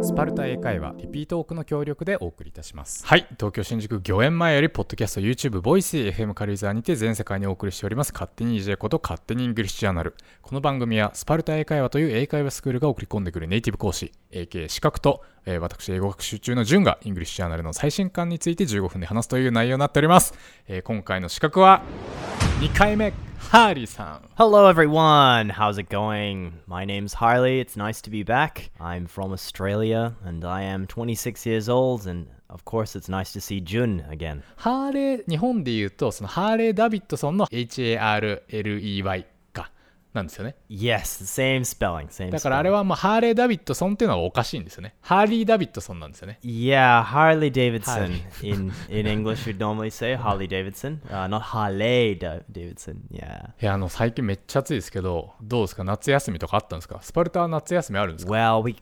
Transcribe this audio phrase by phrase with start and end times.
[0.00, 3.04] スパルタ英会話リピートオークの協力でお送りいたします。
[3.04, 3.26] はい。
[3.36, 8.12] 東京新宿御苑前よりポッドキャスト YouTube ボイス FM 軽井沢にて全世界にお送りしております。
[8.12, 10.14] 勝手に EJ こと勝手にイングリッシュジャーナル。
[10.40, 20.34] この番組はスパルタ英会話という英会話スクールが送り込んでくるネイティブ講師 AK 資格と、えー私英語学習中のジュンがイングリッシュジャーナルの最新刊について15分で話すという内容になっております、
[20.68, 21.82] えー今回の刺客は
[22.60, 25.50] 2回目ハーリーさん Hello, everyone.
[25.50, 26.52] How's it going?
[26.66, 27.60] My name's Harley.
[27.60, 28.70] It's nice to be back.
[28.78, 32.06] I'm from Australia and I am 26 years old.
[32.06, 34.42] And of course, it's nice to see Jun again.
[34.56, 39.26] ハーレー、日本で言うと、そのハーレー・ダビッドソンの HARLEY か、
[40.18, 40.56] なんですよね。
[40.68, 42.08] Yes, same spelling.
[42.08, 44.94] Same だからあれ.はまあハーレー・ダビッドソンっていうのはおかしいんですよね。
[45.00, 46.38] ハーリー・ダビッドソンなんですよね。
[46.44, 48.20] Yeah, Harley Davidson.
[48.42, 52.96] In in English, we'd normally say Harley Davidson, uh, not Harley Da- Davidson.
[53.12, 53.50] Yeah.
[53.60, 58.76] いや、あの、最近めっちゃ暑いですけど、どうですか夏休みとかあったんですかスパルタは夏休みあるんですか Well, we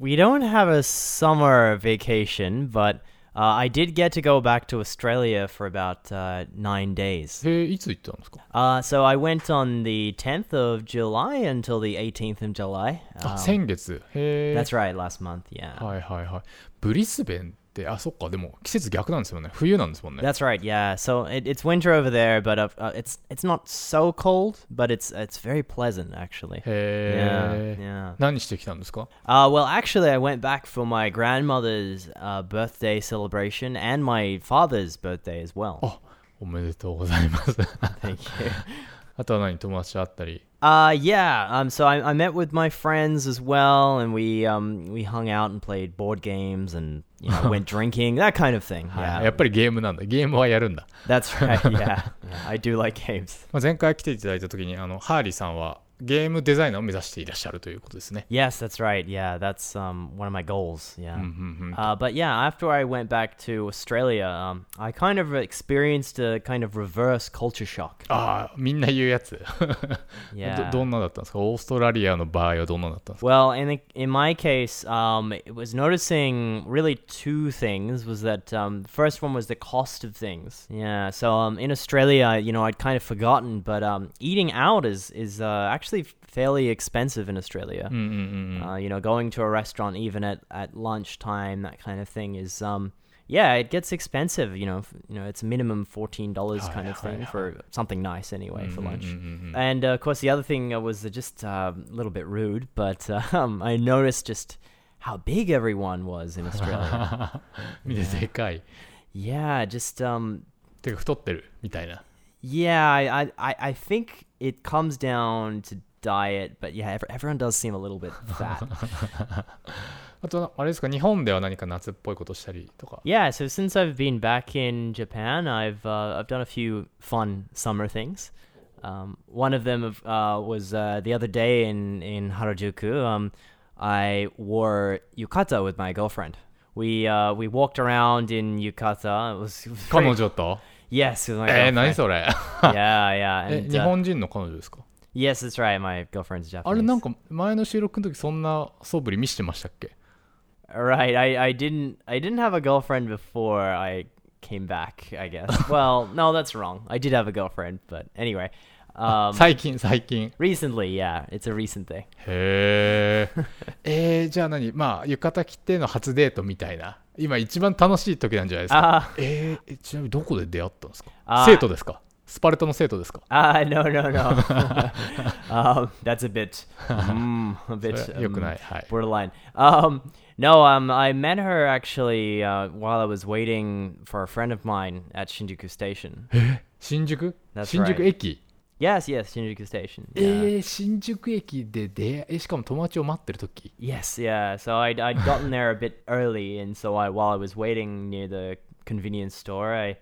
[0.00, 2.98] we don't have a summer vacation, but uh,
[3.39, 7.47] I did get to go back to Australia for about uh, nine days.
[7.47, 12.99] へえ、いつ行ったんですか Uh, so I went on the 10th of July until the 18th of July.
[13.21, 14.01] あ、 Um, 先月。
[14.15, 14.59] へえ。
[14.59, 15.41] that's right, last month.
[15.51, 15.75] Yeah.
[15.83, 16.41] はいはいはい。
[16.81, 19.50] ブリスベン って、あ、そっか、でも季節逆なんですよね。
[19.54, 20.22] 冬なんですもんね。
[20.22, 20.60] That's right.
[20.60, 20.94] Yeah.
[20.96, 24.90] So it, it's winter over there, but uh, uh, it's it's not so cold, but
[24.90, 26.58] it's it's very pleasant actually.
[26.58, 27.76] へえ。
[27.80, 28.12] Yeah.
[28.12, 28.14] Yeah.
[28.18, 34.38] 何してきたんですか Uh, well, actually, I went back for my grandmother's uh, birthday celebration and my
[34.40, 35.78] father's birthday as well.
[35.82, 35.98] あ、
[36.40, 37.52] おめでとうございます。
[38.02, 38.50] Thank you.
[39.16, 40.42] あとは何友達と会ったり。
[40.61, 41.47] Uh, yeah.
[41.51, 45.29] Um, so I, I met with my friends as well, and we um we hung
[45.29, 48.89] out and played board games and you know went drinking, that kind of thing.
[48.89, 50.03] はいや Yeah, っぱりゲームなんだ。
[50.05, 50.87] ゲームはやるんだ。
[51.07, 51.59] that's right.
[51.69, 53.45] Yeah, yeah, I do like games.
[53.53, 58.27] まあ、前回来ていただいた時にあのハーリーさんは ゲームデザイナーを目指していらっしゃるということですね。
[58.29, 59.07] Yes, that's right.
[59.07, 60.95] Yeah, that's um one of my goals.
[61.01, 61.15] Yeah.
[61.15, 66.19] うんうんうん Uh, but yeah, after I went back to Australia, um, I kind of experienced
[66.19, 68.05] a kind of reverse culture shock.
[68.09, 69.41] ああ、みんな言うやつ。
[70.35, 70.71] Yeah.
[70.71, 78.05] どどんなだったんですかオーストラリアの場合はどんなだったんですか Well, in the, in my case, um, it was noticing really two things.
[78.05, 80.67] Was that um, the first one was the cost of things.
[80.69, 81.09] Yeah.
[81.09, 85.09] So um, in Australia, you know, I'd kind of forgotten, but um, eating out is
[85.11, 85.87] is uh, actually
[86.25, 87.87] fairly expensive in Australia.
[87.89, 88.69] うんうんうんうん。
[88.69, 92.35] Uh, you know, going to a restaurant even at at lunchtime, that kind of thing
[92.35, 92.91] is um.
[93.29, 94.55] Yeah, it gets expensive.
[94.55, 97.25] You know, f- you know, it's a minimum fourteen dollars kind of Hi, hi, thing
[97.25, 99.03] for something nice anyway for lunch.
[99.03, 102.09] うんうんうん And uh, of course, the other thing uh, was uh, just uh, a little
[102.09, 104.57] bit rude, but um, I noticed just
[104.99, 107.41] how big everyone was in Australia.
[107.83, 108.61] 見てでかい。
[109.13, 110.43] yeah, just um,
[110.81, 112.01] てか太ってるみたいな。
[112.41, 117.37] yeah, I, I, I I think it comes down to diet, but yeah, ev- everyone
[117.37, 118.63] does seem a little bit fat.
[120.21, 123.01] あと、あれですか日本では何か夏っぽいことしたりとか。
[123.05, 127.45] yeah, so since I've been back in Japan, I've uh, I've done a few fun
[127.53, 128.31] summer things.
[128.83, 133.03] Um, one of them of- uh, was uh, the other day in in Harajuku.
[133.05, 133.31] Um,
[133.79, 136.35] I wore yukata with my girlfriend.
[136.73, 139.35] We uh, we walked around in yukata.
[139.35, 140.59] It was, it was 彼 very- 女と
[140.92, 141.72] yes, my えー、girlfriend.
[141.72, 142.26] 何それ
[142.62, 143.46] yeah, yeah.
[143.50, 144.78] え And, 日 uh, 本人の彼女ですか
[145.14, 145.78] yes, that's right.
[145.80, 146.68] My girlfriend's Japanese.
[146.68, 149.96] あれなんか前の収録の時そんな素振り見してましたっけ
[150.68, 151.16] Right.
[151.18, 154.06] I, I didn't I didn't have a girlfriend before I
[154.40, 155.48] came back, I guess.
[155.68, 156.82] well, no, that's wrong.
[156.88, 158.50] I did have a girlfriend, but anyway.
[158.94, 160.32] Um 最近最近。
[160.38, 162.04] recently, yeah, it's a recent thing.
[162.26, 163.44] へー
[163.84, 171.10] えー、じゃあ何まあ浴衣着ての初デートみたいな今一番楽しい時なんじゃないですか Uh えーえちなみにどこで出会ったんですか
[171.46, 174.20] 生徒ですかスパルタの生徒ですか uh no no no.
[175.50, 178.86] um that's a bit mm, a bit よく um, ないはい。
[178.90, 179.30] borderline.
[179.54, 180.00] Um,
[180.38, 184.64] no, um, I met her actually uh, while I was waiting for a friend of
[184.64, 186.28] mine at Shinjuku Station.
[186.80, 188.40] 新宿 That's 新宿.駅
[188.81, 190.05] Yes, yes, Shinjuku Station.
[190.15, 190.57] え Yeah.
[190.59, 194.55] ー、新宿駅で出会えしかも友達を待ってる時 Yes, yeah.
[194.57, 198.09] So I'd I'd gotten there a bit early, and so I while I was waiting
[198.11, 199.97] near the convenience store, I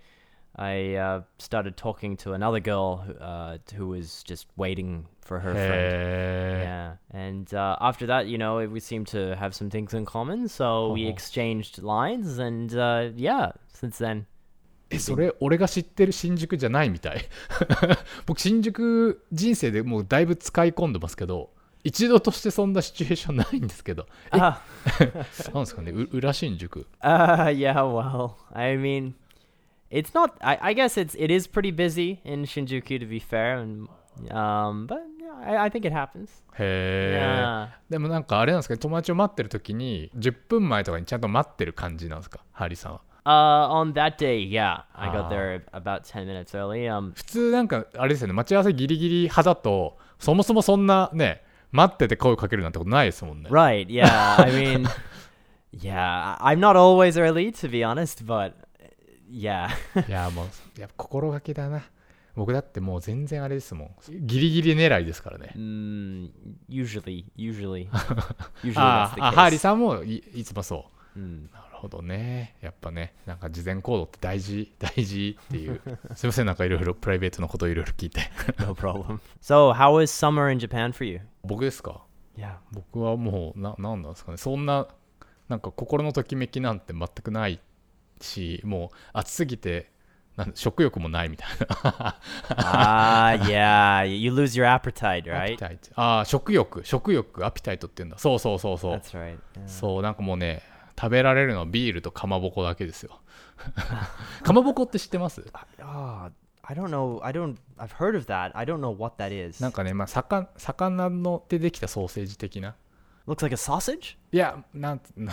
[0.58, 5.54] I uh, started talking to another girl who, uh, who was just waiting for her
[5.54, 5.92] friend.
[5.94, 10.06] へ Yeah, and uh, after that, you know, we seemed to have some things in
[10.06, 11.10] common, so we Oh.
[11.10, 14.26] exchanged lines, and uh, yeah, since then.
[14.91, 17.21] えそれ俺が知ってる新宿じゃないみたい。
[18.27, 21.51] 僕新宿人生でもうだいぶ使い込んでますけど
[21.85, 24.07] 一度としてそんなシチュエーションないんですけど。
[24.33, 24.57] Uh,
[25.55, 25.93] なんですかね？
[25.93, 26.87] う裏新宿。
[27.03, 29.15] Uh, yeah, well, I mean,
[29.91, 30.33] it's not.
[30.41, 33.89] I, I guess it's it is pretty busy in Shinjuku to be fair, and
[34.31, 34.99] um, but
[35.43, 36.29] I, I think it happens.
[36.59, 38.79] へえ.でもなんかあれなんですかね？
[38.79, 42.41] 友達を待ってる時に10分前とかにちゃんと待ってる感じなんですか？
[42.53, 43.01] ハリーさんは
[43.31, 45.29] Uh, on that day, yeah, I got Ah.
[45.29, 46.89] there about ten minutes early.
[46.91, 53.87] Um, 普通なんかあれですよね待ち合わせギリギリ派だとそもそもそんなね待ってて声かけるなんてことないですもんね right?
[53.87, 54.87] Yeah, I mean,
[55.73, 58.53] yeah, I'm not always early to be honest, but
[59.31, 59.69] yeah.
[60.09, 60.45] いやも
[60.77, 61.83] うやっぱ心がけだな
[62.35, 66.31] 僕だってもう全然あれですもんギリギリ狙いですからね Mm,
[66.69, 67.89] usually, usually,
[68.63, 69.59] usually あ that's the あハーリー case.
[69.59, 70.87] さんもいいつもそ
[71.17, 71.53] う Mm.
[71.53, 75.81] なるほどねやっぱねなんか事前行動って大事 大事っていう
[76.15, 78.21] すいませんなんかいろいろプライベートのことをいろいろ聞いて
[78.61, 79.19] No problem.
[79.43, 81.21] So, how was summer in Japan for you?
[81.43, 82.03] 僕ですか
[82.37, 82.55] ？Yeah.
[82.73, 84.87] 僕はもうななんなんですかねそんな
[85.49, 87.59] なんか心のときめきなんて全くない
[88.21, 89.91] しもう暑すぎて
[90.37, 91.49] なん食欲もないみたい
[91.85, 92.19] な
[92.51, 94.07] Ah, yeah.
[94.07, 95.57] You lose your appetite, right?
[95.59, 99.39] タイトああ食欲食欲アピタイトって言うんだそうそうそうそう That's right.
[99.57, 99.67] yeah.
[99.69, 100.63] そうなんかもうね
[101.01, 103.21] 食べられるのビールとかまぼこだけですよ。
[104.43, 105.45] かまぼこって知ってます？
[105.53, 106.31] ああ、
[106.63, 107.25] I don't know.
[107.25, 108.51] I don't, I've heard of that.
[108.55, 108.67] I
[109.63, 112.75] なんかね、まあ、魚,魚のでできたソーセージ的な。
[114.33, 115.33] いや、なんな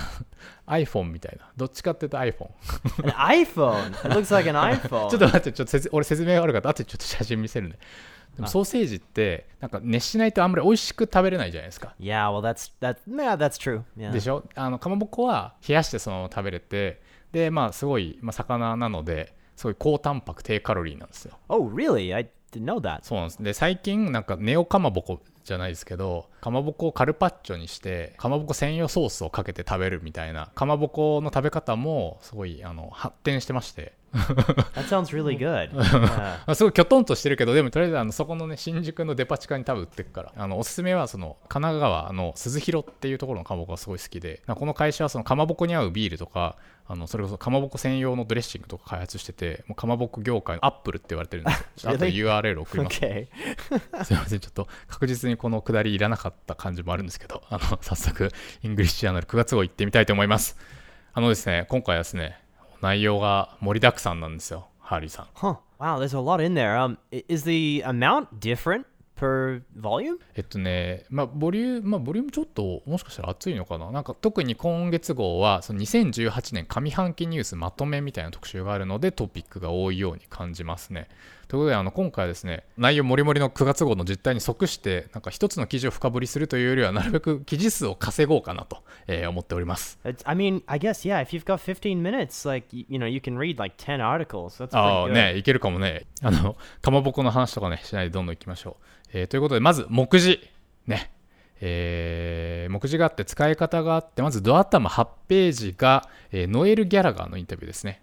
[0.68, 1.52] iPhone みたいな。
[1.58, 2.50] どっちかって言うと iPhone。
[5.10, 7.78] ちょっと待って、ちょっと説俺説明があから、あちょっと写真見せるね。
[8.38, 11.94] でもあソーセージって、なんか熱しないとあんまり美味しく食べれないじゃないですか。
[12.00, 12.30] Yeah.
[12.30, 13.00] Well, that's that.
[13.10, 13.82] Yeah, that's true.
[13.98, 14.12] Yeah.
[14.12, 14.44] でしょ？
[14.56, 17.02] あの、かまぼこは冷やしてそのまま食べれて、
[17.32, 21.38] で、まあ、すごい、まあ、魚なので、すごい高タンパク、低カロリーなんですよ。
[21.50, 22.16] Oh, really?
[22.16, 23.00] I didn't know that.
[23.04, 23.44] そうなんです。
[23.44, 33.94] で、最近、なんかネオかまぼこじゃないですけど、かまぼこをカルパッチョにして、かまぼこ専用ソースをかけて食べるみたいな、かまぼこの食べ方も、すごい、あの、発展してまして。
[34.14, 35.72] That sounds really good.
[35.78, 36.00] Yeah.
[36.00, 46.56] まあすごいきょとんとしてるけどでもとりあえずあのそこのね新宿のデパ地下に多分売ってるからあのおすすめはその神奈川の鈴広っていうところのかまぼこがすごい好きでこの会社はそのかまぼこに合うビールとか
[46.90, 52.06] あのそれこそかまぼこ専用のドレッシングとか開発しててもうかまぼこ業界のアップルって言われてるんですよ あと?
[52.06, 53.28] URL 送ります Okay.
[54.06, 58.32] すいませんちょっと確実にこのくだりいらなかった感じもあるんですけどあの早速
[58.64, 60.58] イングリッシュジャーナル9月号行ってみたいと思います
[61.14, 62.40] あのですね今回はですね
[62.82, 65.58] 内容が盛りだくさんなんですよハーリーさん Huh.
[65.80, 66.00] Wow.
[66.00, 66.76] There's a lot in there.
[66.76, 68.86] Um, is the amount different
[69.18, 70.18] per volume?
[70.36, 73.92] えっとね、まあ、ボリューム、まあ、ボリュームちょっと、もしかしたら熱いのかな？
[73.92, 81.08] なんか特に今月号は、その2018年上半期ニュースまとめみたいな特集があるので、トピックが多いように感じますね。
[81.48, 89.98] ということで、あの、今回はですね、内容もりもりの9月号の実態に即して、なんか一つの記事を深掘りするというよりは、なるべく記事数を稼ごうかなと、えー思っております。
[90.04, 91.26] I mean, I guess yeah.
[91.26, 94.62] If you've got 15 minutes, like you know, you can read like 10 articles.
[94.62, 100.40] That's ああ.ねいけるかもねあのかまぼこの話とかねしないでどんどんいきましょう、えーということでまず目次
[100.86, 101.12] ね
[101.62, 108.02] えー目次があって使い方があってまずドア頭8ページが、えーノエル・ギャラガーのインタビューですね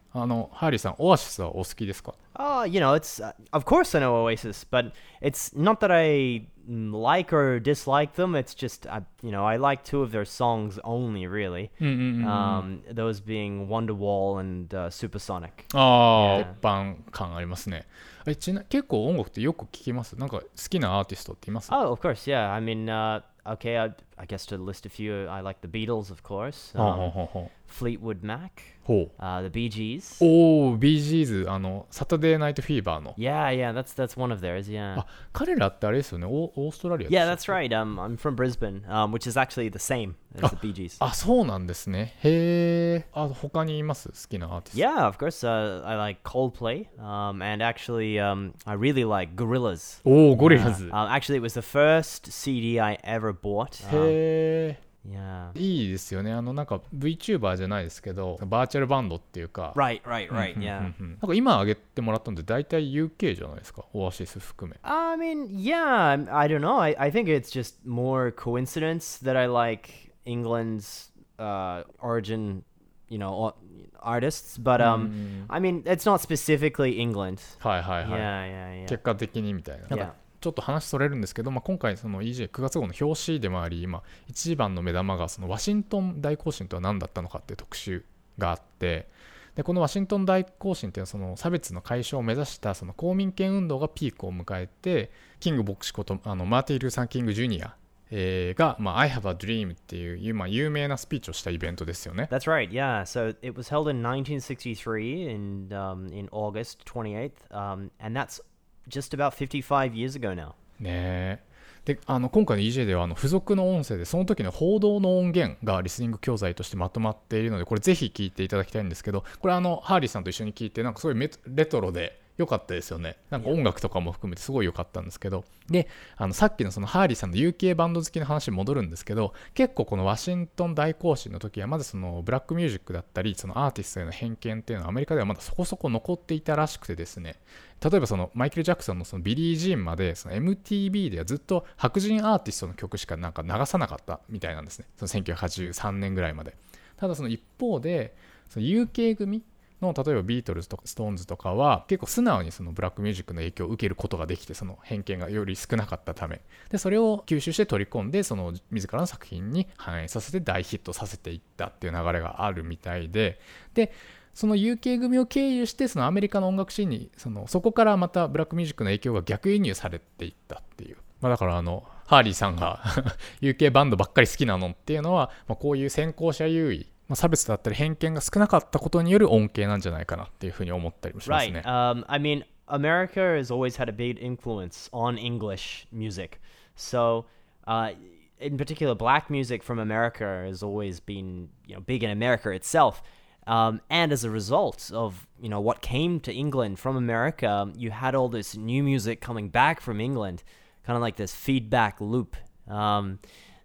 [2.36, 6.46] Oh, you know, it's uh, of course I know Oasis, but it's not that I
[6.68, 8.34] mm, like or dislike them.
[8.34, 11.70] It's just I, you know, I like two of their songs only, really.
[11.80, 15.66] Mm, mm, um, those being Wonderwall and uh, Supersonic.
[15.74, 16.42] Ah, ああ、Yeah.
[16.42, 17.86] 一般感ありますね。
[18.26, 20.16] え、ちな結構音楽ってよく聞きます。
[20.18, 22.52] なんか好きなアーティストっています？Oh, of course, yeah.
[22.52, 26.10] I mean, uh, okay, I, I guess to list a few, I like the Beatles,
[26.10, 26.72] of course.
[26.74, 28.49] Oh, um, oh, oh, Fleetwood Mac,
[28.83, 30.17] ほう uh, the Bee Gees.
[30.25, 34.63] おおビージーズあのサタデーナイトフィーバーの Yeah, yeah, that's that's one of theirs.
[34.71, 34.99] Yeah.
[34.99, 37.69] あ彼らってあれですよねオオーストラリア Yeah, でした that's right.
[37.69, 40.97] Um, I'm from Brisbane, um, which is actually the same as the Bee Gees.
[40.99, 45.47] あ そうなんですねへえあ他にいます好きなアーティスト Yeah, of course.
[45.47, 50.01] Uh, I like Coldplay, um, and actually, um, I really like Gorillaz.
[50.03, 53.85] おおゴリラズ Uh, actually, it was the first CD I ever bought.
[53.91, 55.50] Um, へえ yeah.
[55.58, 60.54] いいですよねあのなんか VTuber じゃないですけどバーチャルバンドっていうか Right, right, right.
[60.56, 60.80] うん Yeah.
[60.80, 66.26] なんか今挙げてもらったんで大体 UK じゃないですかオアシス含め I mean, yeah.
[66.34, 66.78] I don't know.
[66.80, 72.62] I, I think it's just more coincidence that I like England's uh, origin,
[73.08, 73.54] you know, o-
[74.00, 74.58] artists.
[74.58, 77.40] But um, I mean, it's not specifically England.
[77.60, 78.88] はいはいはい、Yeah, yeah, yeah.
[78.88, 80.06] 結果的にみたいななん Yeah.
[80.08, 88.04] かちょっと話それるんですけど、まあ、今回その EJ9 月号の表紙でもあり今一番の目玉がそのワシントン大行進とは何だったのかっていう特集
[88.36, 89.08] があって
[89.54, 95.10] でこのワシントン大行進っていうのはその差別の解消を目指したその公民権運動がピークを迎えて
[95.40, 97.74] キング牧師ことあのマーティン・ルーサー・キング・ジュニア、
[98.10, 102.28] えーが、まあ、I have a dream っていう、まあ、有名なスピーチをしたイベントですよね。
[102.30, 102.68] That's right.
[102.68, 103.04] Yeah.
[103.04, 108.42] So it was held in 1963 in um, in August 28th, um, and that's
[108.88, 110.52] just about 55 years ago now.
[110.80, 123.16] ねえであの今回の EJ ではあの付属の音声でその時の報道の音源がリスニング教材としてまとまっているのでこれぜひ聞いていただきたいんですけどこれあのハーリーさんと一緒に聞いてなんかすごいレトロで良かったですよね。
[123.30, 125.44] なんか音楽とかも含めてすごい良かったんですけど。
[125.70, 137.36] であのさっきのそのハーリーさんの UK バンド好きの話に戻るんですけど結構このワシントン大行進の時はまずそのブラックミュージックだったりそのアーティストへの偏見っていうのはアメリカではまだそこそこ残っていたらしくてですね。
[137.82, 144.86] 例えばそのマイケル・ジャクソンのそのビリー・ジーンまでその MTV ではずっと白人アーティストの曲しかなんか流さなかったみたいなんですね。
[144.96, 146.56] その1983年ぐらいまで。
[146.96, 148.14] ただその一方で
[148.48, 149.42] その UK 組
[149.80, 156.40] の例えばビートルズとかストーンズとかは結構素直にそのブラックミュージックの影響を受けることができてその偏見がより少なかったため。
[156.70, 163.38] でそれを吸収して取り込んでその自らの作品に反映させて大ヒットさせていったっていう流れがあるみたいで。
[163.74, 163.92] で
[164.34, 172.82] その UK 組を経由してそのアメリカの音楽シーンにそのそこからまたブラックミュージックの影響が逆輸入されていったっていう、まあ、だからあのハーリーさんが
[173.40, 181.53] UK バンドばっかり好きなのっていうのは、まあ、こういう先行者優位、まあ、差別だったり偏見が少なかったことによる恩恵なんじゃないかなっていうふうに思ったりもします Right.
[181.53, 181.61] ね。
[181.65, 186.39] Um, I mean, America has always had a big influence on English music.
[186.75, 187.25] So,
[187.65, 187.93] uh,
[188.39, 193.01] in particular, black music from America has always been, you know, big in America itself.
[193.47, 197.89] Um, and as a result of, you know, what came to England from America, you
[197.89, 200.43] had all this new music coming back from England,
[200.85, 202.35] kind of like this feedback loop.
[202.67, 203.17] Um,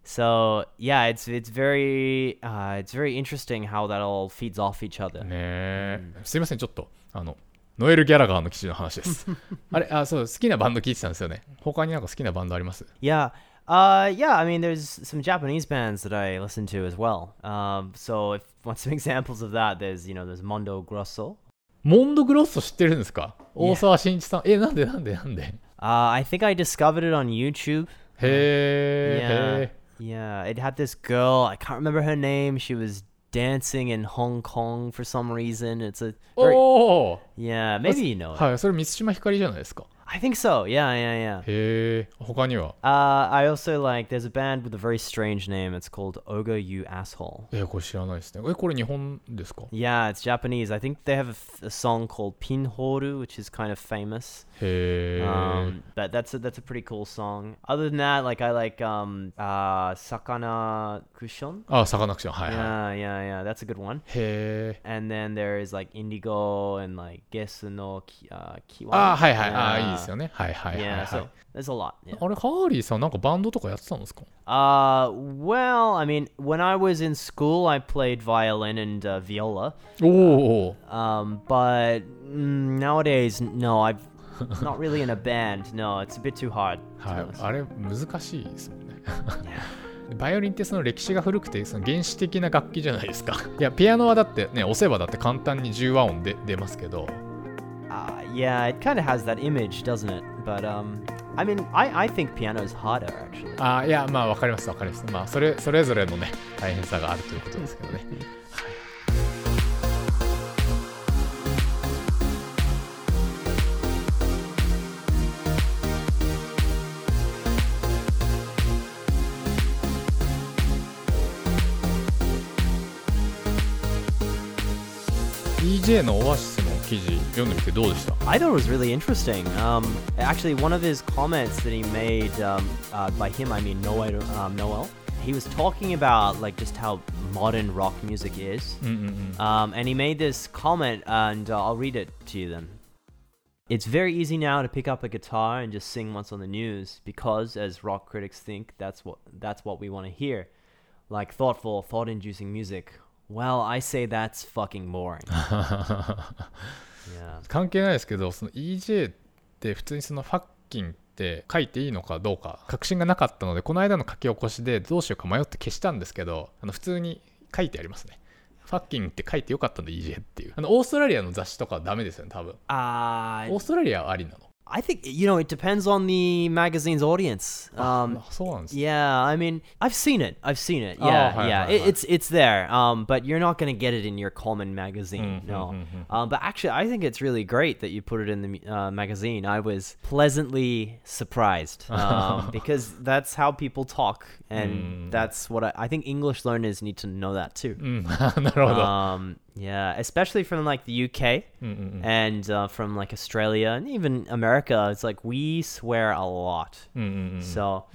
[0.08, 5.00] so yeah, it's it's very uh, it's very interesting how that all feeds off each
[5.04, 5.24] other.
[5.24, 7.36] ねえすいませんちょっとあの
[7.78, 9.26] ノエル・ギャラガーの記事の話です
[9.72, 13.30] あれあそう好きなバンド聞いてたんですよね他になんか好きなバンドあります Yeah.
[13.66, 17.32] Uh, yeah, I mean, there's some Japanese bands that I listen to as well.
[17.42, 21.36] Um, so if want some examples of that, there's you know there's Mondo Grosso.
[21.82, 27.86] モンドグロッソ知ってるんですか大沢慎一さんえなんでなんでなんで Uh, I think I discovered it on YouTube.
[28.20, 30.44] へえ Yeah, yeah.
[30.44, 31.44] It had this girl.
[31.50, 32.58] I can't remember her name.
[32.58, 35.80] She was dancing in Hong Kong for some reason.
[35.80, 37.78] It's a お very, お yeah.
[37.80, 38.34] Maybe you know.
[38.34, 38.42] it.
[38.42, 40.64] はいそれ満島ひかりじゃないですか I think so.
[40.66, 41.42] Yeah, yeah, yeah.
[41.46, 44.08] へえ他には Uh, I also like.
[44.14, 45.74] There's a band with a very strange name.
[45.74, 47.44] It's called Oga You Asshole.
[47.52, 50.72] えこれ知らないですねえこれ日本ですか Yeah, it's Japanese.
[50.72, 54.46] I think they have a, f- a song called Pinhoru, which is kind of famous.
[54.60, 57.56] へえ、 Um, but that's a, that's a pretty cool song.
[57.66, 61.62] Other than that, like I like um uh Sakana Kushon.
[61.68, 63.44] あサカナクションはいはい Yeah, yeah, yeah.
[63.44, 64.00] That's a good one.
[64.14, 68.90] へえ And then there is like Indigo and like Gesu no ki, uh, Kiwa.
[68.92, 69.90] あはいはいあ Yeah.
[69.90, 71.93] いいで すよねはいはいはい、はい Yeah, so there's a lot.
[72.05, 72.23] Yeah.
[72.23, 79.19] あれハーリーさんなんかバンドとかやってたんですか Uh, well, I mean, when I was in school, I played violin and uh,
[79.19, 79.73] viola.
[80.01, 80.07] お
[80.69, 83.97] お Um, but mm, nowadays, no, I've
[84.61, 85.73] not really in a band.
[85.73, 86.79] No, it's a bit too hard.
[86.99, 88.95] はい.あれ難しいですもんね
[90.17, 97.28] バイオリンってその歴史が古くてその原始的な楽器じゃないですかいやピアノはだってね押せばだって簡単に10和音で出ますけど Uh,
[98.32, 100.24] yeah, it kind of has that image, doesn't it?
[100.44, 101.04] But um,
[101.36, 103.54] I mean, I, I think piano is harder actually.
[103.58, 108.04] あいやまあわかりますわかりますまあそれそれぞれのね大変さがあるということですけどね
[125.84, 126.57] EJ のオアシスの
[126.88, 129.46] 記事読んでみてどうでした I thought it was really interesting.
[129.58, 129.84] Um,
[130.18, 134.22] actually, one of his comments that he made um, uh, by him, I mean Noel,
[134.38, 134.88] um, Noel,
[135.24, 137.00] he was talking about like just how
[137.32, 138.78] modern rock music is.
[138.82, 142.68] うんうんうん Um, and he made this comment, and uh, I'll read it to you then.
[143.70, 146.46] It's very easy now to pick up a guitar and just sing what's on the
[146.46, 150.48] news because, as rock critics think, that's what that's what we want to hear,
[151.08, 152.92] like thoughtful, thought-inducing music.
[153.31, 155.21] Well, I say that's fucking boring.
[155.29, 156.25] yeah.
[157.47, 159.13] 関係ないですけどその EJ っ
[159.59, 167.21] て普通にそのファッキンって書いていいのかどうか確信がなかったのでこの間の書き起こしでどうしようか迷って消したんですけどあの普通に
[167.55, 168.19] 書いてありますね
[168.65, 174.48] ファッキンって書いてよかったんで EJ っていうあのオーストラリアの雑誌とかはダメですよね多分 Uh, オーストラリアはありなの？
[174.71, 177.69] I think you know it depends on the magazine's audience.
[177.77, 180.37] Oh, um, oh, yeah, I mean, I've seen it.
[180.43, 180.97] I've seen it.
[181.01, 181.65] Oh, yeah, oh, hi, yeah.
[181.65, 182.71] Hi, hi, it, it's it's there.
[182.71, 185.23] Um, but you're not gonna get it in your common magazine.
[185.23, 185.65] Mm-hmm, no.
[185.67, 186.15] Mm-hmm.
[186.15, 188.91] Um, but actually, I think it's really great that you put it in the uh,
[188.91, 189.45] magazine.
[189.45, 195.11] I was pleasantly surprised um, because that's how people talk, and mm.
[195.11, 197.75] that's what I, I, think English learners need to know that too.
[197.75, 198.59] Mm.
[198.69, 201.99] Um, yeah, especially from like the UK Mm-mm-mm.
[202.01, 206.79] and uh, from like Australia and even America, it's like we swear a lot.
[206.95, 207.43] Mm-mm-mm.
[207.43, 207.85] So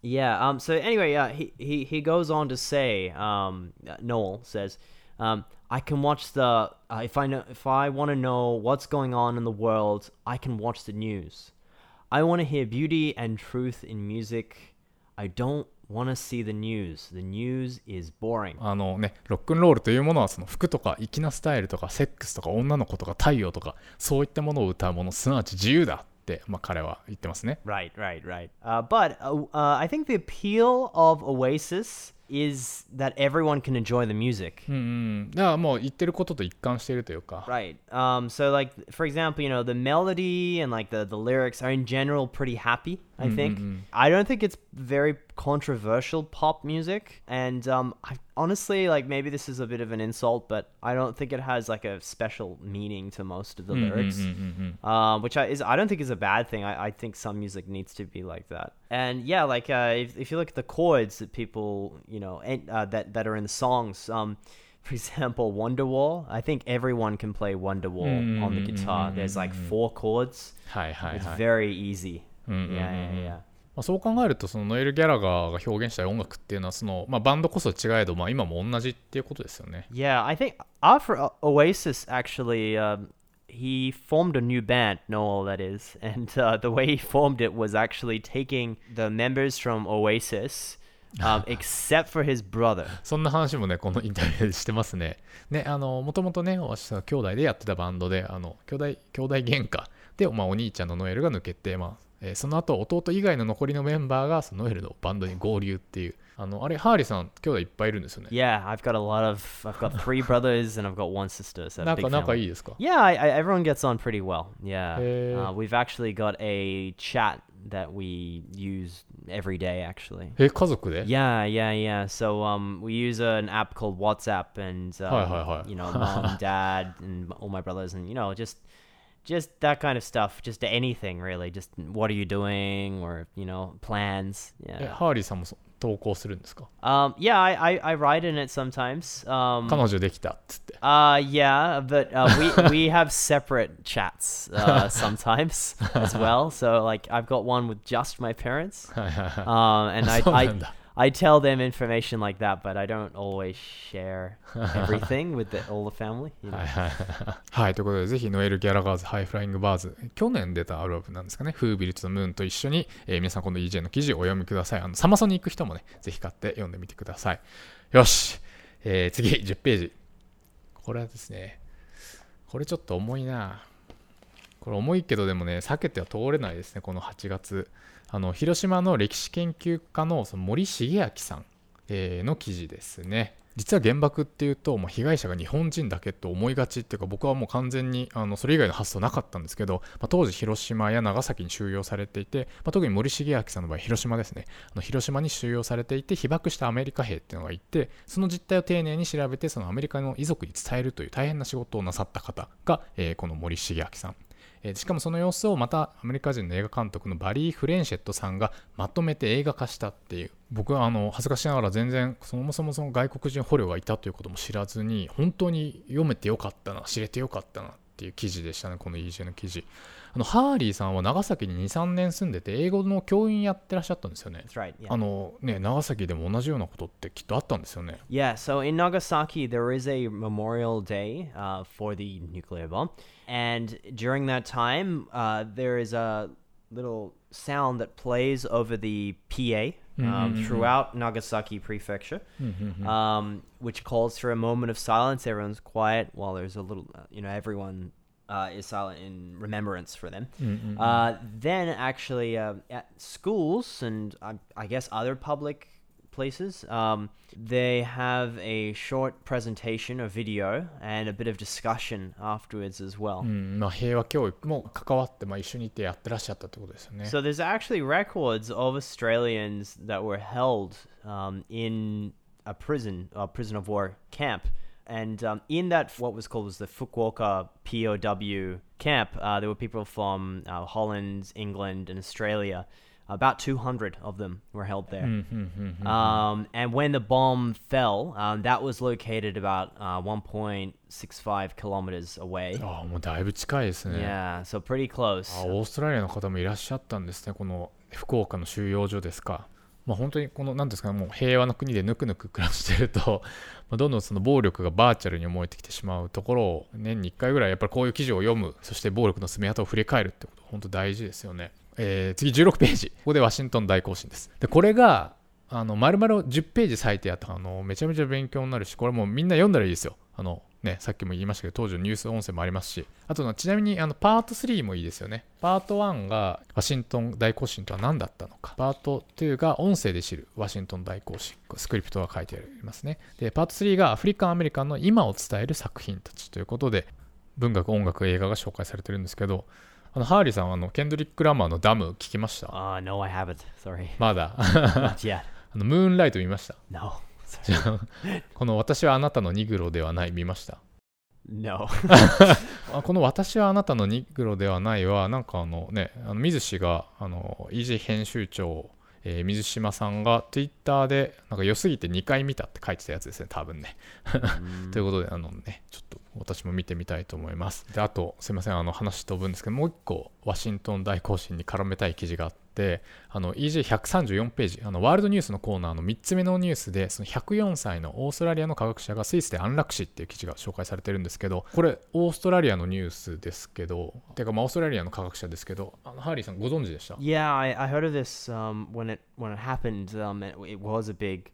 [0.00, 0.48] yeah.
[0.48, 0.58] Um.
[0.58, 1.28] So anyway, yeah.
[1.28, 4.78] He he he goes on to say, um, uh, Noel says,
[5.18, 8.86] um, I can watch the uh, if I know if I want to know what's
[8.86, 11.52] going on in the world, I can watch the news.
[12.10, 14.74] I want to hear beauty and truth in music.
[15.18, 17.12] I don't want to see the news.
[17.12, 18.56] The news is boring.
[18.60, 28.50] あのねロックンロールというものはその服とか粋なスタイルとかセックスとか女の子とか太陽とかそういったものを歌うものすなわち自由だって、まあ、彼は言ってますね Right, right, right.
[28.64, 34.05] Uh, but uh, uh, I think the appeal of Oasis is that everyone can enjoy
[34.05, 34.63] the music.
[34.69, 37.75] うんうんだからもう言ってることと一貫しているというか Right.
[37.91, 41.71] Um, so, like, for example, you know, the melody and like the, the lyrics are
[41.71, 42.99] in general pretty happy.
[43.19, 43.59] I think.
[43.93, 49.47] I don't think it's very controversial pop music, and um, I honestly like maybe this
[49.47, 52.57] is a bit of an insult, but I don't think it has like a special
[52.63, 54.19] meaning to most of the lyrics.
[54.83, 56.63] Um, which I is I don't think is a bad thing.
[56.63, 58.73] I, I think some music needs to be like that.
[58.89, 62.39] And yeah, like uh, if if you look at the chords that people you know
[62.43, 64.35] en- uh, that that are in the songs, um,
[64.83, 66.25] for example, Wonderwall.
[66.29, 69.11] I think everyone can play Wonderwall on the guitar.
[69.15, 70.53] There's like four chords.
[70.67, 72.21] はいはい It's はい、 very easy.
[72.47, 73.35] Mm, Yeah, mm, yeah, yeah.
[73.73, 83.07] まあ、そう考えるとそのノエル・ギャラガーが表現したい音楽っていうのはその、まあ、バンドこそ違えど、まあ、今も同じっていうことですよね Yeah, I think after O- Oasis actually, um,
[83.51, 87.53] he formed a new band, Noel, that is, and uh, the way he formed it
[87.53, 90.77] was actually taking the members from Oasis,
[91.21, 92.87] um, except for his brother.
[93.03, 95.17] そんな話もねこのインタビューでしてますね
[95.49, 99.83] ねあのもともとね私は兄弟でやってたバンドであの兄弟兄弟喧嘩
[100.15, 111.28] で、まあ、お兄ちゃんのノエルが抜けて、まあ えーその後弟以外の残りのメンバーがそのノエルのバンドに合流っていうあのあれハーリーさん兄弟いっぱいいるんですよね Yeah, I've got a lot of, I've got three brothers and I've got one
[111.28, 111.66] sister.
[111.70, 114.46] So なんか仲.いいですか Yeah, I, I, everyone gets on pretty well.
[114.62, 115.34] Yeah, Hey.
[115.34, 120.30] uh, we've actually got a chat that we use every day, actually.
[120.38, 122.06] え家族で Yeah, yeah, yeah.
[122.06, 125.64] So um, we use an app called WhatsApp, and um, Hi, hi, hi.
[125.66, 128.58] you know, mom, dad, and all my brothers, and you know, just
[129.25, 130.41] just that kind of stuff.
[130.41, 131.51] Just anything really.
[131.51, 134.53] Just what are you doing, or you know, plans.
[134.67, 134.93] え Yeah.
[134.95, 139.25] ハーリーさんもそ投稿するんですか Um, yeah, I, I I write in it sometimes.
[139.27, 142.27] Um, 彼女できたっつって uh, yeah, but uh,
[142.69, 146.51] we we have separate chats uh, sometimes as well.
[146.51, 148.91] So like, I've got one with just my parents.
[148.93, 152.86] はいはいはい Um, and I, そうな I, んだ I tell them information like that, but I
[152.86, 154.38] don't always share
[154.74, 156.32] everything with the, all the family.
[156.42, 156.56] You know?
[156.58, 156.88] はいはい。
[156.88, 164.80] はいはいということでぜひノエル・ギャラガーズ・ハイ・フライング・バーズ去年出たアルバムなんですかね「フービルとムーン」と一緒に、えー皆さんこの EJ の記事をお読みください。
[164.80, 167.40] あのサマソに行く人もねぜひ買って読んでみてください。
[167.92, 168.40] よし、
[168.82, 169.92] えー次10ページ。
[170.72, 171.60] これはですね
[172.46, 173.62] これちょっと重いな。
[174.60, 177.68] これ重いけどでもね避けては通れないですねこの8月。
[178.08, 181.44] あの広島の歴史研究家のその森重明さん、
[181.88, 183.36] えーの記事ですね。
[183.56, 194.44] 実は原爆っていうと、もう被害者が日本人だけと思いがちっていうか僕はもう完全にあのそれ以外の発想なかったんですけど、まあ、当時広島や長崎に収容されていて、まあ、特に森重明さんの場合広島ですね。
[194.72, 204.16] あの広島に収容されていて被爆したアメリカ兵っていうのがいてその実態を丁寧に調べてそのアメリカの遺族に伝えるという大変な仕事をなさった方が、えーこの森重明さん。
[204.66, 210.30] えーしかもその様子をまたアメリカ人の映画監督のバリー・フレンシェットさんがまとめて映画化したっていう。
[210.50, 217.72] 僕はあの恥ずかしながら全然そもそもその外国人捕虜がいたということも知らずに本当に読めてよかったな知れてよかったなっ
[218.04, 219.64] いう記事でしたねこの EJ の記事
[220.14, 224.74] あのハーリーさんは長崎に23年住んでて英語の教員やってらっしゃったんですよね right.
[224.80, 224.92] Yeah.
[224.92, 232.90] あのね長崎でも同じようなことってきっとあったんですよね Yeah, so in Nagasaki, there is a memorial day uh, for the nuclear bomb.
[233.26, 236.30] And during that time, uh, there is a
[236.70, 242.20] little sound that plays over the PA um, throughout Nagasaki Prefecture,
[242.86, 245.26] um, which calls for a moment of silence.
[245.26, 247.92] Everyone's quiet while there's a little, uh, you know, everyone
[248.28, 250.26] uh, is silent in remembrance for them.
[250.78, 255.68] Uh, then, actually, uh, at schools and I, I guess other public
[256.15, 256.65] places.
[256.69, 262.99] Um, they have a short presentation or video and a bit of discussion afterwards as
[262.99, 263.21] well.
[263.21, 267.05] うんまあ、平和教育も関わって、まあ、一緒にいてやってらっしゃったってことですよね。
[267.05, 270.75] So there's actually records of Australians that were held
[271.05, 272.13] um, in
[272.45, 274.47] a prison, a prison of war camp.
[274.87, 279.55] And um, in that, what was called was the Fukuoka POW camp, uh, there were
[279.55, 282.65] people from uh, Holland, England, and Australia.
[283.08, 285.04] About 200 of them were held there.
[285.84, 292.58] Um, and when the bomb fell, um, that was located about uh, 1.65 kilometers away.
[292.60, 293.98] ああもうだいぶ近いですね。
[293.98, 295.32] Yeah, so pretty close.
[295.40, 299.46] あオーストラリアの方もいらっしゃったんですね、この福岡の収容所ですか。
[299.86, 303.22] まあ、本当にこの、なんですかね、もう平和な国でぬくぬく暮らしてると、
[303.70, 311.52] まあどんどんその暴力がバーチャルに思えてきてしまうところを、年に1回ぐらい、やっぱりこういう記事を読む、そして暴力の爪痕を振り返るってこと、本当大事ですよね。
[311.76, 312.90] えー次、16ページ。
[312.90, 314.30] ここでワシントン大行進です。
[314.40, 315.16] で、これが、
[315.48, 319.96] あの丸々10ページ割いてあったあのめちゃめちゃ勉強になるしこれもうみんな読んだらいいですよ。
[320.16, 322.86] あのねさっきも言いましたけど当時のニュース音声もありますし。
[323.06, 325.24] あとちなみにあのパート3もいいですよね。
[325.40, 328.54] パート1がワシントン大行進とは何だったのか。
[328.56, 331.36] パート2が音声で知るワシントン大行進。
[331.56, 332.98] スクリプトが書いてありますね。
[333.18, 336.88] でパート3がアフリカンアメリカンの今を伝える作品たちということで
[337.36, 339.44] 文学音楽映画が紹介されてるんですけど
[339.96, 343.38] あのハーリーさんはあのケンドリック・ラマーのダム聞きました？Uh, no, I haven't.
[343.64, 343.88] Sorry.
[343.98, 345.22] まだ？Not yet.
[345.54, 347.00] あのムーンライト見ました？No.
[347.44, 347.80] じゃあ
[348.34, 350.58] この私はあなたのニグロではない見ました
[351.26, 351.66] ？No.
[352.74, 358.68] あこの私はあなたのニグロではないはなんかあのねあの水氏があの EJ 編集長、
[359.08, 363.76] えー水島さんが Twitter でなんか良すぎて2回見たって書いてたやつですね多分ね。
[364.72, 367.72] ということであのねちょっと私も見てみたいと思います。
[367.72, 372.45] であとすいませんあの話飛ぶんですけどもう一個ワシントン大行進に絡めたい記事があって
[373.10, 389.90] あの EJ134 ページあのワールドニュースのコーナーの3つ目のニュースでその104歳のオーストラリアの科学者がスイスで安楽死っていう記事が紹介されてるんですけどこれオーストラリアのニュースですけどてかまあオーストラリアの科学者ですけどあのハーリーさんご存知でした？Yeah, I, I heard of this um, when it when it happened.
[390.00, 391.32] Um, it, was a big,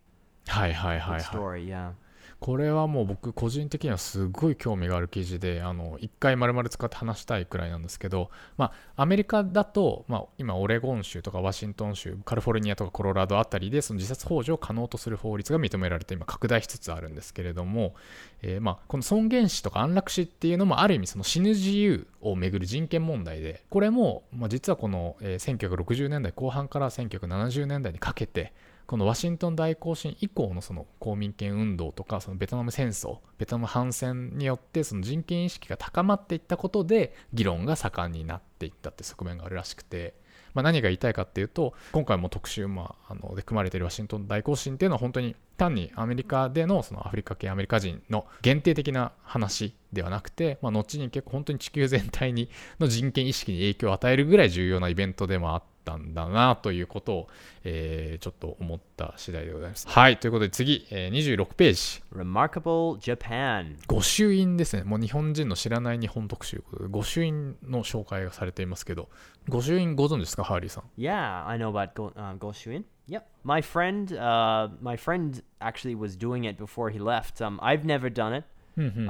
[0.49, 1.69] はいはいはいはい story.
[1.69, 1.93] Yeah.
[2.43, 17.95] これはもう僕個人的にはすごい興味がある記事であの一回丸々使って話したいくらいなんですけど、まあ、アメリカだと、まあ、今オレゴン州とかワシントン州カリフォルニアとかコロラドあたりでその自殺幇助を可能とする法律が認められて今拡大しつつあるんですけれども、
[18.43, 28.53] えーまあ、この尊厳死とか安楽死っていうのもある意味その死ぬ自由をめぐる人権問題でこれも、まあ、実はこの、え1960年代後半から1970年代にかけて
[28.87, 40.15] このワシントン大行進以降のその公民権運動とかそのベトナム戦争ベトナム反戦によってその人権意識が高まっていったことで議論が盛んになっていったって側面があるらしくて、
[40.55, 52.49] まあ、何が言いたいかっていうと今回も特集、まあ、あので組まれているワシントン大行進っていうのは本当に単にアメリカでのそのアフリカ系アメリカ人の限定的な話ではなくて、まあ、後に結構本当に地球全体に
[52.81, 57.29] の人権意識に影響を与えるぐらい重要なイベントでもあってたんだなということを、
[57.65, 59.89] えーちょっと思った次第でございます。
[59.89, 63.77] はいということで次、えー26ページ Remarkable Japan.
[63.89, 69.09] 御朱印ですねもう日本人の知らない日本特集御朱印の紹介がされていますけど
[69.49, 72.85] 御朱印ご存知ですかハーリーさん Yeah, I know about Go, uh, Go Shuin.
[73.09, 77.43] Yep, my friend, uh, my friend actually was doing it before he left.
[77.45, 78.45] Um, I've never done it.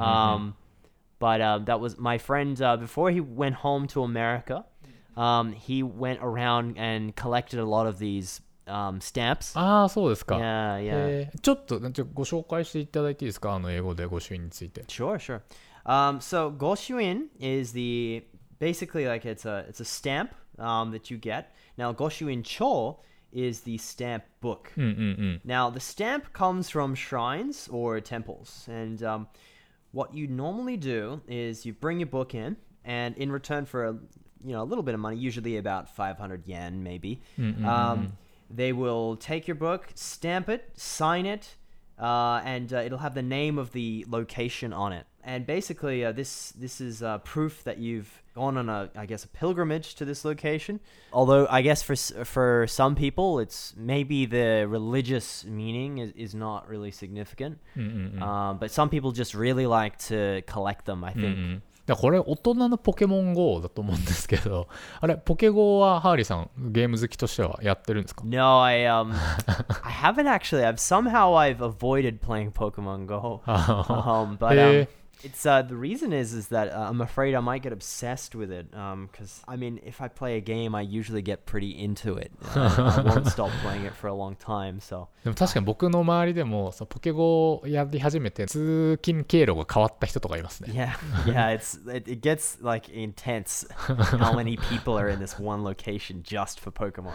[0.00, 0.54] Um,
[1.20, 4.64] but uh, that was my friend uh, before he went home to America.
[5.15, 9.57] Um, he went around and collected a lot of these um, stamps.
[9.57, 10.81] ああそうですか、 Yeah, yeah.
[10.83, 15.41] えーちょっとちょご紹介していただいていいですかあの英語で御朱印について Sure, sure.
[15.86, 18.23] Um, so Goshuin is the
[18.60, 21.53] basically like it's a it's a stamp um, that you get.
[21.77, 22.99] Now Goshuin Cho
[23.31, 24.71] is the stamp book.
[24.77, 29.27] うんうんうん Now the stamp comes from shrines or temples, and um,
[29.93, 33.95] what you normally do is you bring your book in, and in return for a
[34.44, 37.20] you know a little bit of money, usually about 500 yen maybe.
[37.64, 38.16] Um,
[38.50, 41.57] they will take your book, stamp it, sign it,
[41.98, 45.07] uh, and uh, it'll have the name of the location on it.
[45.24, 49.22] And basically, uh, this this is uh, proof that you've gone on a, I guess,
[49.24, 50.81] a pilgrimage to this location.
[51.12, 56.68] Although I guess for for some people, it's maybe the religious meaning is, is not
[56.68, 57.59] really significant.
[58.20, 61.05] Um, but some people just really like to collect them.
[61.05, 61.38] I think.
[61.38, 61.61] Mm-mm.
[61.86, 64.68] だこれ大人のポケモン GO だと思うんですけど
[65.00, 69.12] あれポケ GO はハーリーさんゲーム好きとしてはやってるんですか No, I um,
[69.82, 70.64] I haven't actually.
[70.64, 73.42] I've somehow I've avoided playing Pokemon Go.
[73.46, 74.88] あ Um, but へ um, え
[75.23, 78.51] It's uh the reason is is that uh, I'm afraid I might get obsessed with
[78.51, 78.67] it.
[78.75, 82.31] Um, because I mean, if I play a game, I usually get pretty into it.
[82.55, 84.79] Uh, I won't stop playing it for a long time.
[84.79, 90.71] So でも確かに僕の周りでもそのポケゴをやり始めて通勤経路が変わった人とかいますね。
[90.73, 93.67] yeah, yeah, it's it, it gets like intense.
[94.19, 97.13] how many people are in this one location just for Pokemon?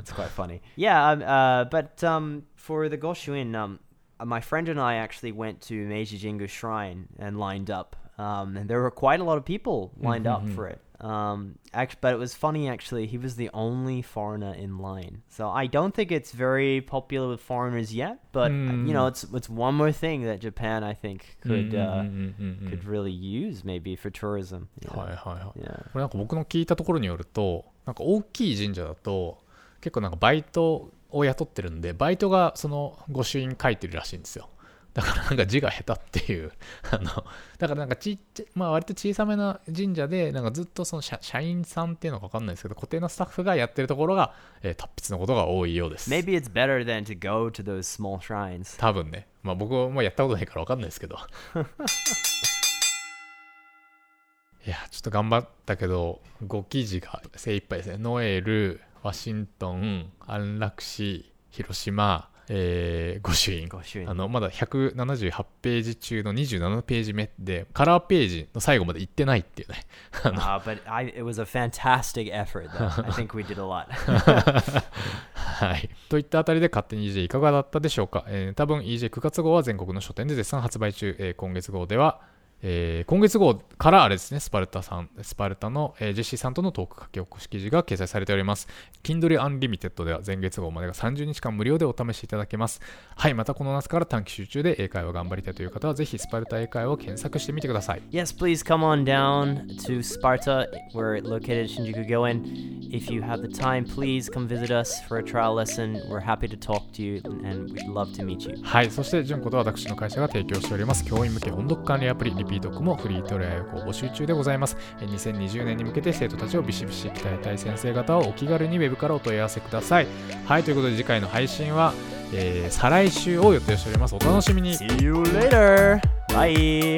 [0.00, 0.62] It's quite funny.
[0.76, 3.85] Yeah, um, uh, but um, for the Goshuin, um, uh,
[4.24, 7.96] my friend and I actually went to Meiji Jingu Shrine and lined up.
[8.18, 10.54] Um, and there were quite a lot of people lined up Mhm.
[10.54, 10.80] for it.
[11.00, 13.06] Um, act- but it was funny actually.
[13.08, 17.40] He was the only foreigner in line, so I don't think it's very popular with
[17.40, 18.18] foreigners yet.
[18.30, 19.08] But you know, Mm.
[19.10, 23.10] it's it's one more thing that Japan I think うんうん could uh, うんうんうん could really
[23.10, 24.68] use maybe for tourism.
[24.80, 25.28] you はい know?
[25.30, 25.60] はいはい。
[25.60, 25.82] Yeah.
[25.90, 29.38] これなんか僕の聞いたところによるとなんか大きい神社だと
[29.80, 34.49] 結構なんかバイト を雇ってるんでバイトがその御朱印書いてるらしいんですよ。
[34.97, 36.51] だからなんか字が下手っていう。
[36.89, 37.23] あの
[37.59, 46.09] だからなんかちっちゃまあ割と小さめな神社でなんかずっとその社社員さんっていうのか分かんないですけど固定のスタッフがやってるところが、えー達筆のことが多いようです。
[46.09, 48.79] Maybe it's better than to go to those small shrines.
[48.79, 49.27] 多分ね。
[49.43, 51.19] まあ僕もやったことないから分かんないですけど。
[54.65, 57.97] いやちょっと頑張ったけど5記事が精一杯ですね。
[57.99, 64.09] ノエルワシントン安楽市広島えー、御朱印 Goshuin.
[64.09, 69.85] あのまだ178ページ中の27ページ目でカラーページの最後まで行ってないっていうね
[70.23, 72.69] あの Uh, but I, it was a fantastic effort.
[72.69, 73.05] Though.
[73.05, 73.87] I think we did a lot.
[75.33, 75.89] はい。
[76.09, 82.21] といったあたりで勝手に EJ いかがだったでしょうか、えー多分 EJ9 月号は全国の書店で絶賛発売中、えー今月号では、
[82.61, 88.67] えー今月号からあれですね、スパルタさん、スパルタの、えージェシーさんとのトーク書き起こし記事が掲載されております。
[89.03, 92.81] Kindle Unlimited では前月号までが30日間無料でお試しいただけます。
[93.15, 98.01] はい、またこの夏から短期集中で英会話頑張りたいという方は、ぜひスパルタ英会話を検索してみてください。
[98.11, 100.67] yes, please come on down to Sparta.
[100.93, 102.43] We're located at Shinjuku Goen.
[102.91, 106.01] If you have the time, please come visit us for a trial lesson.
[106.09, 108.57] We're happy to talk to you and we'd love to meet you.
[108.63, 114.77] はい、そして、純子と私の会社が提供しております、教員向け音読管理アプリ、リピークもフリートレア役を募集中でございます。
[114.99, 120.07] 2020年に向けて生徒たちをビシビシ鍛えたい先生方をお気軽にウェブからお問い合わせください。
[120.45, 121.93] はい、ということで次回の配信は、
[122.33, 124.15] えー再来週を予定しております。
[124.15, 124.75] お楽しみに。
[124.75, 125.99] See you later.
[126.29, 126.97] Bye.